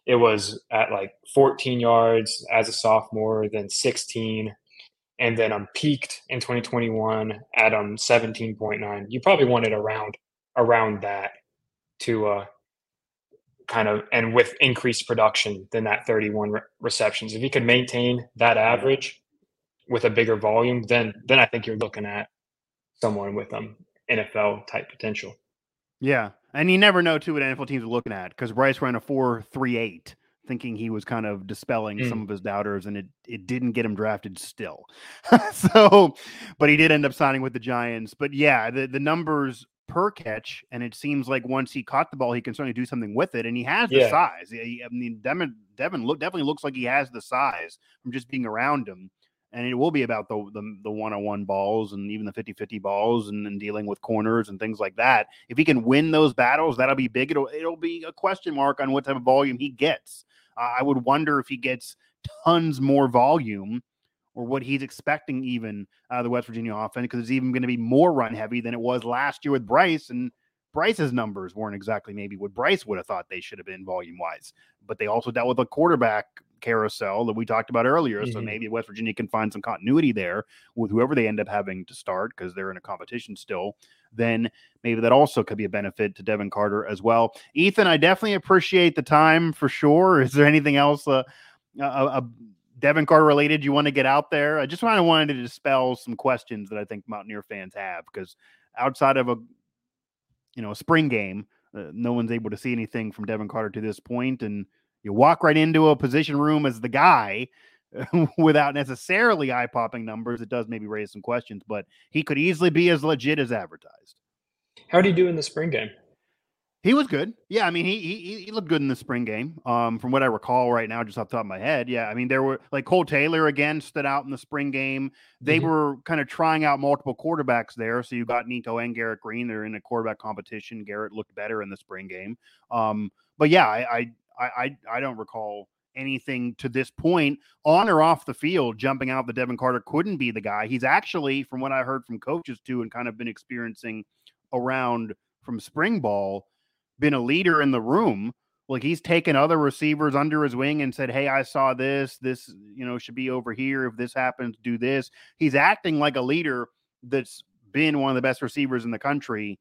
it 0.10 0.16
was 0.16 0.60
at 0.72 0.92
like 0.92 1.14
14 1.36 1.80
yards 1.80 2.44
as 2.52 2.68
a 2.68 2.72
sophomore, 2.72 3.46
then 3.48 3.70
16, 3.70 4.52
and 5.20 5.38
then 5.38 5.54
I'm 5.54 5.62
um, 5.62 5.68
peaked 5.76 6.24
in 6.30 6.40
2021 6.40 7.40
at 7.56 7.76
um 7.76 7.96
17.9. 7.96 9.06
You 9.08 9.22
probably 9.22 9.46
wanted 9.46 9.72
around 9.72 10.18
around 10.58 11.04
that 11.04 11.34
to 12.00 12.26
uh 12.26 12.46
kind 13.68 13.88
of 13.88 14.02
and 14.12 14.34
with 14.34 14.56
increased 14.60 15.06
production 15.06 15.68
than 15.72 15.84
that 15.84 16.08
31 16.08 16.50
re- 16.50 16.62
receptions. 16.80 17.36
If 17.36 17.44
you 17.44 17.52
could 17.52 17.64
maintain 17.64 18.28
that 18.38 18.58
average 18.58 19.22
with 19.90 20.06
a 20.06 20.10
bigger 20.10 20.38
volume, 20.38 20.82
then 20.88 21.14
then 21.28 21.38
I 21.38 21.46
think 21.46 21.68
you're 21.68 21.78
looking 21.78 22.08
at 22.08 22.30
someone 23.00 23.36
with 23.36 23.54
um 23.54 23.76
NFL 24.10 24.66
type 24.66 24.90
potential. 24.90 25.36
Yeah, 26.00 26.32
and 26.54 26.72
you 26.72 26.78
never 26.78 27.02
know 27.02 27.18
too 27.18 27.34
what 27.34 27.44
NFL 27.44 27.68
teams 27.68 27.84
are 27.84 27.88
looking 27.88 28.14
at 28.14 28.30
because 28.30 28.52
Bryce 28.52 28.82
ran 28.82 28.96
a 28.96 29.00
four 29.00 29.44
three 29.52 29.78
eight, 29.78 30.16
thinking 30.48 30.76
he 30.76 30.90
was 30.90 31.06
kind 31.06 31.26
of 31.26 31.48
dispelling 31.48 32.00
mm. 32.00 32.10
some 32.10 32.22
of 32.22 32.30
his 32.30 32.42
doubters, 32.42 32.86
and 32.86 32.98
it 32.98 33.06
it 33.28 33.48
didn't 33.48 33.74
get 33.74 33.86
him 33.86 33.96
drafted 33.96 34.38
still. 34.38 34.86
so, 35.54 36.16
but 36.58 36.70
he 36.70 36.78
did 36.78 36.92
end 36.92 37.06
up 37.06 37.14
signing 37.14 37.42
with 37.42 37.54
the 37.54 37.60
Giants. 37.60 38.14
But 38.14 38.34
yeah, 38.34 38.72
the 38.72 38.88
the 38.88 39.00
numbers 39.00 39.66
per 39.88 40.12
catch, 40.12 40.64
and 40.72 40.84
it 40.84 40.96
seems 40.96 41.28
like 41.28 41.48
once 41.48 41.72
he 41.72 41.84
caught 41.84 42.12
the 42.12 42.18
ball, 42.18 42.32
he 42.34 42.42
can 42.42 42.54
certainly 42.54 42.74
do 42.74 42.86
something 42.86 43.14
with 43.14 43.36
it, 43.36 43.46
and 43.46 43.58
he 43.58 43.64
has 43.64 43.90
the 43.90 43.98
yeah. 43.98 44.10
size. 44.10 44.52
I 44.54 44.88
mean, 44.92 45.20
Devin 45.22 45.56
Devin 45.76 46.06
look, 46.06 46.20
definitely 46.20 46.44
looks 46.44 46.64
like 46.64 46.76
he 46.76 46.84
has 46.86 47.10
the 47.10 47.22
size 47.22 47.80
from 48.04 48.12
just 48.12 48.28
being 48.28 48.46
around 48.46 48.88
him 48.88 49.12
and 49.52 49.66
it 49.66 49.74
will 49.74 49.92
be 49.92 50.04
about 50.04 50.28
the 50.28 50.50
the, 50.54 50.78
the 50.84 50.92
one-on-one 50.92 51.46
balls 51.46 51.94
and 51.94 52.12
even 52.12 52.26
the 52.26 52.34
50-50 52.34 52.82
balls 52.82 53.30
and, 53.30 53.48
and, 53.48 53.60
dealing 53.60 53.86
with 53.86 54.02
corners 54.02 54.50
and 54.50 54.60
things 54.60 54.80
like 54.80 54.96
that. 54.96 55.28
If 55.48 55.58
he 55.58 55.66
can 55.66 55.84
win 55.84 56.12
those 56.12 56.34
battles 56.34 56.78
that'll 56.78 56.96
be 56.96 57.08
big. 57.08 57.32
It'll 57.32 57.50
it'll 57.54 57.76
be 57.76 58.04
a 58.08 58.12
question 58.12 58.56
mark 58.56 58.80
on 58.80 58.92
what 58.92 59.06
type 59.06 59.16
of 59.16 59.24
volume 59.24 59.58
he 59.58 59.70
gets. 59.70 60.26
Uh, 60.58 60.76
i 60.80 60.84
would 60.84 61.04
wonder 61.06 61.40
if 61.40 61.48
he 61.48 61.58
gets 61.58 61.96
tons 62.44 62.82
more 62.82 63.08
volume 63.08 63.82
or 64.36 64.46
what 64.46 64.62
he's 64.62 64.84
expecting 64.84 65.44
even 65.44 65.88
the 66.22 66.30
west 66.30 66.48
virginia 66.48 66.76
offense 66.76 67.04
because 67.04 67.22
it's 67.22 67.32
even 67.32 67.52
going 67.52 67.62
to 67.62 67.68
be 67.68 67.78
more 67.78 68.12
run 68.12 68.34
heavy 68.34 68.62
than 68.62 68.74
it 68.74 68.80
was 68.80 69.04
last 69.04 69.46
year 69.46 69.54
with 69.54 69.66
bryce 69.66 70.10
and 70.10 70.32
Bryce's 70.74 71.12
numbers 71.12 71.56
weren't 71.56 71.76
exactly 71.76 72.14
maybe 72.14 72.38
what 72.38 72.54
Bryce 72.54 72.86
would 72.86 72.98
have 72.98 73.08
thought 73.08 73.28
they 73.30 73.42
should 73.42 73.58
have 73.58 73.66
been 73.66 73.86
volume 73.86 74.18
wise, 74.20 74.54
but 74.86 75.00
they 75.00 75.08
also 75.08 75.32
dealt 75.32 75.48
with 75.48 75.60
a 75.60 75.66
quarterback 75.66 76.28
carousel 76.60 77.26
that 77.26 77.34
we 77.34 77.46
talked 77.46 77.70
about 77.70 77.86
earlier. 77.86 78.22
Mm-hmm. 78.22 78.32
So 78.32 78.42
maybe 78.42 78.68
West 78.68 78.88
Virginia 78.88 79.14
can 79.14 79.28
find 79.28 79.52
some 79.52 79.62
continuity 79.62 80.12
there 80.12 80.46
with 80.76 80.92
whoever 80.92 81.16
they 81.16 81.28
end 81.28 81.40
up 81.40 81.48
having 81.48 81.86
to 81.86 81.94
start 81.94 82.32
because 82.36 82.54
they're 82.54 82.72
in 82.72 82.78
a 82.78 82.82
competition 82.82 83.36
still. 83.36 83.76
Then 84.12 84.50
maybe 84.84 85.02
that 85.02 85.12
also 85.12 85.44
could 85.44 85.58
be 85.58 85.66
a 85.66 85.70
benefit 85.70 86.16
to 86.16 86.24
Devin 86.24 86.50
Carter 86.50 86.86
as 86.86 87.02
well. 87.02 87.36
Ethan, 87.54 87.88
I 87.88 87.98
definitely 87.98 88.34
appreciate 88.34 88.96
the 88.96 89.02
time 89.02 89.54
for 89.54 89.70
sure. 89.70 90.22
Is 90.22 90.32
there 90.32 90.46
anything 90.46 90.76
else 90.76 91.08
uh, 91.08 91.24
uh, 91.80 91.84
uh, 91.84 92.22
Devin 92.80 93.06
Carter 93.06 93.26
related 93.26 93.64
you 93.64 93.72
want 93.72 93.86
to 93.86 93.92
get 93.92 94.06
out 94.06 94.32
there? 94.32 94.60
I 94.60 94.66
just 94.66 94.82
kind 94.82 95.00
of 95.00 95.06
wanted 95.06 95.34
to 95.34 95.42
dispel 95.42 95.96
some 95.96 96.16
questions 96.16 96.70
that 96.70 96.80
I 96.80 96.86
think 96.86 97.04
Mountaineer 97.08 97.44
fans 97.44 97.74
have 97.76 98.06
because 98.12 98.36
outside 98.78 99.18
of 99.18 99.30
a 99.30 99.36
you 100.56 100.64
know 100.64 100.72
a 100.72 100.76
spring 100.76 101.08
game, 101.08 101.46
uh, 101.76 101.92
no 101.94 102.14
one's 102.14 102.32
able 102.32 102.50
to 102.50 102.58
see 102.58 102.72
anything 102.72 103.12
from 103.12 103.26
Devin 103.26 103.48
Carter 103.48 103.70
to 103.70 103.82
this 103.82 104.00
point, 104.00 104.42
and 104.42 104.66
you 105.04 105.14
walk 105.14 105.44
right 105.44 105.58
into 105.58 105.90
a 105.90 105.96
position 105.96 106.38
room 106.38 106.66
as 106.66 106.82
the 106.82 106.90
guy 106.90 107.48
without 108.38 108.74
necessarily 108.74 109.52
eye 109.52 109.68
popping 109.68 110.06
numbers. 110.06 110.42
It 110.42 110.50
does 110.50 110.68
maybe 110.68 110.88
raise 110.88 111.12
some 111.12 111.22
questions, 111.22 111.64
but 111.68 111.86
he 112.12 112.24
could 112.24 112.38
easily 112.38 112.70
be 112.70 112.90
as 112.90 113.04
legit 113.04 113.40
as 113.40 113.52
advertised. 113.52 114.16
How 114.88 115.02
did 115.02 115.10
he 115.10 115.14
do 115.14 115.28
in 115.28 115.36
the 115.36 115.44
spring 115.44 115.70
game? 115.70 115.90
He 116.82 116.94
was 116.94 117.08
good. 117.08 117.34
Yeah, 117.50 117.68
I 117.68 117.72
mean, 117.72 117.84
he 117.84 118.00
he, 118.00 118.44
he 118.46 118.52
looked 118.52 118.70
good 118.70 118.82
in 118.82 118.88
the 118.88 118.96
spring 118.96 119.26
game. 119.26 119.60
Um, 119.66 120.00
from 120.00 120.12
what 120.12 120.24
I 120.24 120.28
recall 120.28 120.72
right 120.72 120.88
now, 120.88 121.04
just 121.04 121.18
off 121.18 121.28
the 121.28 121.36
top 121.36 121.42
of 121.42 121.48
my 121.48 121.60
head. 121.60 121.90
Yeah, 121.90 122.08
I 122.08 122.14
mean, 122.14 122.30
there 122.30 122.42
were 122.42 122.62
like 122.72 122.86
Cole 122.86 123.04
Taylor 123.04 123.48
again 123.48 123.82
stood 123.82 124.06
out 124.06 124.24
in 124.24 124.32
the 124.32 124.38
spring 124.38 124.72
game. 124.72 125.12
They 125.42 125.58
mm-hmm. 125.58 125.68
were 125.68 125.98
kind 126.06 126.22
of 126.22 126.30
trying 126.30 126.64
out 126.64 126.80
multiple 126.80 127.14
quarterbacks 127.14 127.76
there. 127.76 128.02
So 128.02 128.16
you 128.16 128.26
got 128.26 128.48
Nico 128.48 128.78
and 128.78 128.96
Garrett 128.96 129.20
Green. 129.20 129.46
They're 129.46 129.66
in 129.66 129.76
a 129.76 129.82
quarterback 129.82 130.20
competition. 130.20 130.86
Garrett 130.86 131.12
looked 131.12 131.36
better 131.36 131.62
in 131.62 131.70
the 131.70 131.76
spring 131.76 132.08
game. 132.08 132.38
Um, 132.72 133.12
but 133.38 133.50
yeah, 133.50 133.68
I 133.68 133.98
I 133.98 134.12
I 134.40 134.78
I 134.92 135.00
don't 135.00 135.18
recall 135.18 135.68
anything 135.96 136.56
to 136.56 136.70
this 136.70 136.90
point 136.90 137.40
on 137.66 137.90
or 137.90 138.02
off 138.02 138.26
the 138.26 138.34
field 138.34 138.78
jumping 138.78 139.10
out 139.10 139.28
that 139.28 139.36
Devin 139.36 139.58
Carter 139.58 139.84
couldn't 139.86 140.18
be 140.18 140.32
the 140.32 140.42
guy. 140.42 140.68
He's 140.68 140.84
actually, 140.84 141.44
from 141.44 141.60
what 141.60 141.72
I 141.72 141.84
heard 141.84 142.06
from 142.06 142.20
coaches 142.20 142.60
too, 142.66 142.82
and 142.82 142.92
kind 142.92 143.08
of 143.08 143.18
been 143.18 143.28
experiencing 143.28 144.06
around 144.54 145.14
from 145.44 145.60
spring 145.60 146.00
ball 146.00 146.46
been 147.00 147.14
a 147.14 147.20
leader 147.20 147.62
in 147.62 147.72
the 147.72 147.82
room. 147.82 148.34
Like 148.68 148.84
he's 148.84 149.02
taken 149.02 149.36
other 149.36 149.58
receivers 149.58 150.16
under 150.16 150.44
his 150.44 150.56
wing 150.56 150.82
and 150.84 150.94
said, 150.94 151.10
Hey, 151.10 151.28
I 151.28 151.42
saw 151.42 151.74
this. 151.74 152.18
This, 152.18 152.54
you 152.76 152.86
know, 152.86 152.98
should 153.00 153.16
be 153.16 153.32
over 153.32 153.52
here. 153.52 153.86
If 153.86 153.98
this 153.98 154.14
happens, 154.14 154.58
do 154.62 154.78
this. 154.78 155.10
He's 155.38 155.56
acting 155.56 156.00
like 156.00 156.16
a 156.18 156.22
leader 156.22 156.68
that's 157.02 157.44
been 157.72 158.00
one 158.00 158.12
of 158.12 158.16
the 158.16 158.22
best 158.22 158.42
receivers 158.42 158.86
in 158.86 158.92
the 158.92 159.00
country 159.00 159.60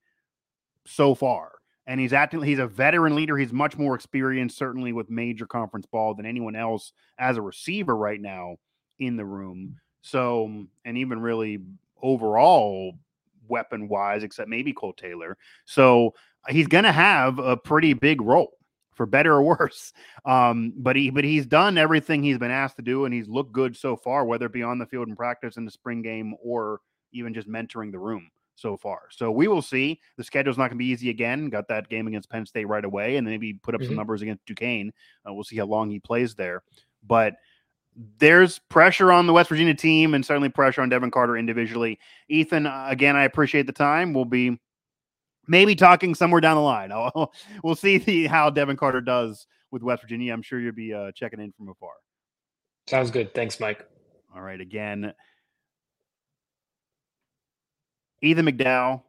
so 0.85 1.15
far. 1.15 1.53
And 1.89 1.99
he's 1.99 2.13
acting, 2.13 2.43
he's 2.43 2.59
a 2.59 2.67
veteran 2.67 3.17
leader. 3.17 3.39
He's 3.39 3.53
much 3.53 3.79
more 3.79 3.95
experienced, 3.95 4.59
certainly 4.59 4.93
with 4.93 5.09
major 5.09 5.47
conference 5.47 5.87
ball 5.87 6.15
than 6.15 6.27
anyone 6.27 6.55
else 6.55 6.93
as 7.19 7.39
a 7.39 7.43
receiver 7.43 7.97
right 7.97 8.21
now 8.21 8.57
in 8.99 9.17
the 9.17 9.25
room. 9.25 9.77
So, 10.03 10.67
and 10.85 10.99
even 10.99 11.19
really 11.21 11.61
overall 12.03 12.93
weapon 13.49 13.89
wise, 13.89 14.23
except 14.23 14.51
maybe 14.51 14.75
Cole 14.75 14.93
Taylor. 14.93 15.39
So 15.65 16.15
he's 16.51 16.67
going 16.67 16.85
to 16.85 16.93
have 16.93 17.39
a 17.39 17.57
pretty 17.57 17.95
big 17.95 18.21
role 18.21 18.53
for 18.93 19.07
better 19.07 19.33
or 19.33 19.43
worse. 19.59 19.95
Um, 20.27 20.75
but 20.77 20.95
he 20.95 21.09
but 21.09 21.25
he's 21.25 21.47
done 21.47 21.79
everything 21.79 22.23
he's 22.23 22.39
been 22.39 22.51
asked 22.51 22.77
to 22.77 22.83
do, 22.83 23.07
and 23.07 23.15
he's 23.15 23.29
looked 23.29 23.53
good 23.53 23.75
so 23.75 23.97
far, 23.97 24.27
whether 24.27 24.45
it 24.45 24.53
be 24.53 24.63
on 24.63 24.79
the 24.79 24.87
field 24.87 25.09
in 25.09 25.17
practice 25.17 25.57
in 25.57 25.65
the 25.65 25.71
spring 25.71 26.03
game 26.03 26.35
or 26.45 26.81
even 27.13 27.33
just 27.33 27.49
mentoring 27.49 27.91
the 27.91 27.99
room 27.99 28.29
so 28.59 28.77
far. 28.77 29.03
So 29.11 29.31
we 29.31 29.49
will 29.49 29.63
see. 29.63 30.01
The 30.17 30.25
schedule's 30.25 30.59
not 30.59 30.69
going 30.69 30.79
to 30.79 30.85
be 30.85 30.87
easy 30.87 31.11
again. 31.11 31.49
Got 31.49 31.69
that 31.69 31.89
game 31.89 32.07
against 32.07 32.29
Penn 32.29 32.45
State 32.45 32.67
right 32.67 32.85
away, 32.85 33.17
and 33.17 33.27
then 33.27 33.33
maybe 33.33 33.55
put 33.55 33.75
up 33.75 33.81
mm-hmm. 33.81 33.91
some 33.91 33.97
numbers 33.97 34.23
against 34.23 34.45
Duquesne. 34.47 34.93
Uh, 35.27 35.33
we'll 35.33 35.45
see 35.45 35.57
how 35.57 35.67
long 35.67 35.91
he 35.91 36.01
plays 36.01 36.35
there. 36.35 36.63
But 37.07 37.35
there's 38.19 38.59
pressure 38.59 39.13
on 39.13 39.27
the 39.27 39.33
West 39.33 39.49
Virginia 39.49 39.75
team, 39.75 40.15
and 40.15 40.27
certainly 40.27 40.49
pressure 40.49 40.83
on 40.83 40.89
Devin 40.89 41.11
Carter 41.11 41.37
individually. 41.37 41.99
Ethan, 42.29 42.67
uh, 42.67 42.87
again, 42.89 43.17
I 43.17 43.25
appreciate 43.25 43.67
the 43.67 43.73
time. 43.73 44.13
We'll 44.13 44.25
be 44.25 44.59
maybe 45.47 45.75
talking 45.75 46.15
somewhere 46.15 46.41
down 46.41 46.57
the 46.57 46.63
line. 46.63 46.93
I'll, 46.93 47.33
we'll 47.63 47.77
see 47.77 47.99
the, 47.99 48.27
how 48.27 48.51
Devin 48.51 48.77
Carter 48.77 49.01
does 49.01 49.47
with 49.71 49.83
West 49.83 50.03
Virginia. 50.03 50.33
I'm 50.33 50.43
sure 50.43 50.61
you'll 50.61 50.73
be 50.73 50.93
uh, 50.93 51.13
checking 51.13 51.41
in 51.41 51.53
from 51.53 51.69
afar. 51.69 51.93
Sounds 52.87 53.11
good. 53.11 53.35
Thanks, 53.35 53.61
Mike. 53.61 53.87
All 54.35 54.43
right. 54.43 54.61
Again, 54.61 55.13
Ethan 58.23 58.47
McDowell 58.47 59.03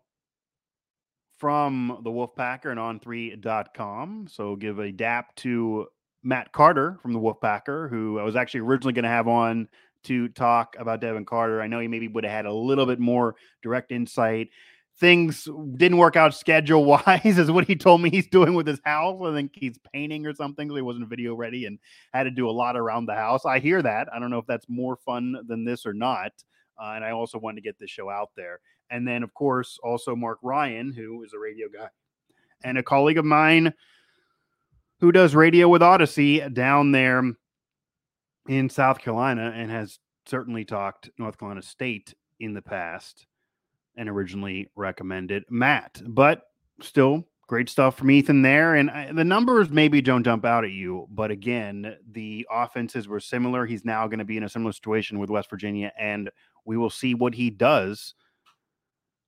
from 1.38 2.00
the 2.04 2.10
Wolfpacker 2.10 2.66
and 2.66 2.80
on3.com. 2.80 4.28
So 4.30 4.56
give 4.56 4.80
a 4.80 4.92
dap 4.92 5.36
to 5.38 5.88
Matt 6.22 6.52
Carter 6.52 7.00
from 7.02 7.14
the 7.14 7.20
Wolfpacker, 7.20 7.90
who 7.90 8.20
I 8.20 8.24
was 8.24 8.36
actually 8.36 8.62
originally 8.62 8.94
going 8.94 9.04
to 9.04 9.10
have 9.10 9.28
on 9.28 9.70
to 10.04 10.28
talk 10.30 10.76
about 10.78 11.02
Devin 11.02 11.26
Carter. 11.26 11.62
I 11.62 11.68
know 11.68 11.80
he 11.80 11.88
maybe 11.88 12.08
would 12.08 12.24
have 12.24 12.34
had 12.34 12.46
a 12.46 12.54
little 12.54 12.86
bit 12.86 13.00
more 13.00 13.36
direct 13.64 13.92
insight. 13.92 14.50
Things 15.00 15.48
didn't 15.78 15.98
work 15.98 16.18
out 16.18 16.36
schedule 16.36 16.84
wise 17.06 17.38
is 17.38 17.50
what 17.50 17.66
he 17.66 17.76
told 17.76 18.02
me 18.02 18.10
he's 18.10 18.28
doing 18.28 18.54
with 18.54 18.68
his 18.68 18.82
house. 18.84 19.22
I 19.24 19.34
think 19.34 19.52
he's 19.56 19.80
painting 19.94 20.26
or 20.26 20.36
something 20.36 20.70
so 20.70 20.76
he 20.76 20.82
wasn't 20.82 21.08
video 21.08 21.36
ready 21.36 21.66
and 21.66 21.80
had 22.14 22.24
to 22.24 22.32
do 22.32 22.50
a 22.50 22.52
lot 22.52 22.76
around 22.76 23.06
the 23.06 23.16
house. 23.16 23.46
I 23.46 23.60
hear 23.60 23.82
that. 23.82 24.10
I 24.14 24.20
don't 24.20 24.30
know 24.30 24.40
if 24.40 24.46
that's 24.46 24.66
more 24.68 24.98
fun 24.98 25.38
than 25.48 25.64
this 25.64 25.86
or 25.86 25.94
not 25.94 26.34
uh, 26.80 26.94
and 26.96 27.04
i 27.04 27.12
also 27.12 27.38
wanted 27.38 27.56
to 27.58 27.62
get 27.62 27.78
this 27.80 27.90
show 27.90 28.10
out 28.10 28.30
there 28.36 28.60
and 28.90 29.08
then 29.08 29.24
of 29.24 29.34
course 29.34 29.80
also 29.84 30.16
mark 30.16 30.40
ryan 30.42 30.92
who 30.92 31.24
is 31.24 31.34
a 31.34 31.40
radio 31.40 31.68
guy 31.68 31.88
and 32.64 32.78
a 32.78 32.84
colleague 32.84 33.18
of 33.18 33.26
mine 33.26 33.74
who 35.00 35.12
does 35.12 35.34
radio 35.34 35.68
with 35.70 35.82
Audacy 35.82 36.54
down 36.54 36.92
there 36.92 37.24
in 38.48 38.70
south 38.70 39.00
carolina 39.00 39.54
and 39.56 39.72
has 39.72 40.00
certainly 40.26 40.66
talked 40.66 41.10
north 41.18 41.38
carolina 41.38 41.62
state 41.62 42.14
in 42.40 42.54
the 42.54 42.62
past 42.62 43.26
and 44.00 44.10
originally 44.10 44.72
recommended 44.76 45.44
Matt. 45.50 46.02
But 46.08 46.44
still, 46.82 47.26
great 47.48 47.70
stuff 47.70 47.98
from 47.98 48.10
Ethan 48.10 48.42
there. 48.42 48.76
And 48.76 48.90
I, 48.90 49.12
the 49.12 49.24
numbers 49.26 49.70
maybe 49.70 50.02
don't 50.02 50.24
jump 50.24 50.46
out 50.46 50.64
at 50.64 50.72
you, 50.72 51.08
but 51.12 51.32
again, 51.32 51.98
the 52.12 52.48
offenses 52.50 53.08
were 53.08 53.20
similar. 53.20 53.66
He's 53.66 53.86
now 53.86 54.08
going 54.08 54.20
to 54.20 54.26
be 54.26 54.38
in 54.38 54.44
a 54.44 54.50
similar 54.50 54.72
situation 54.72 55.20
with 55.20 55.30
West 55.30 55.50
Virginia, 55.50 55.92
and 56.00 56.30
we 56.66 56.78
will 56.78 56.90
see 56.90 57.14
what 57.14 57.34
he 57.34 57.50
does 57.50 58.16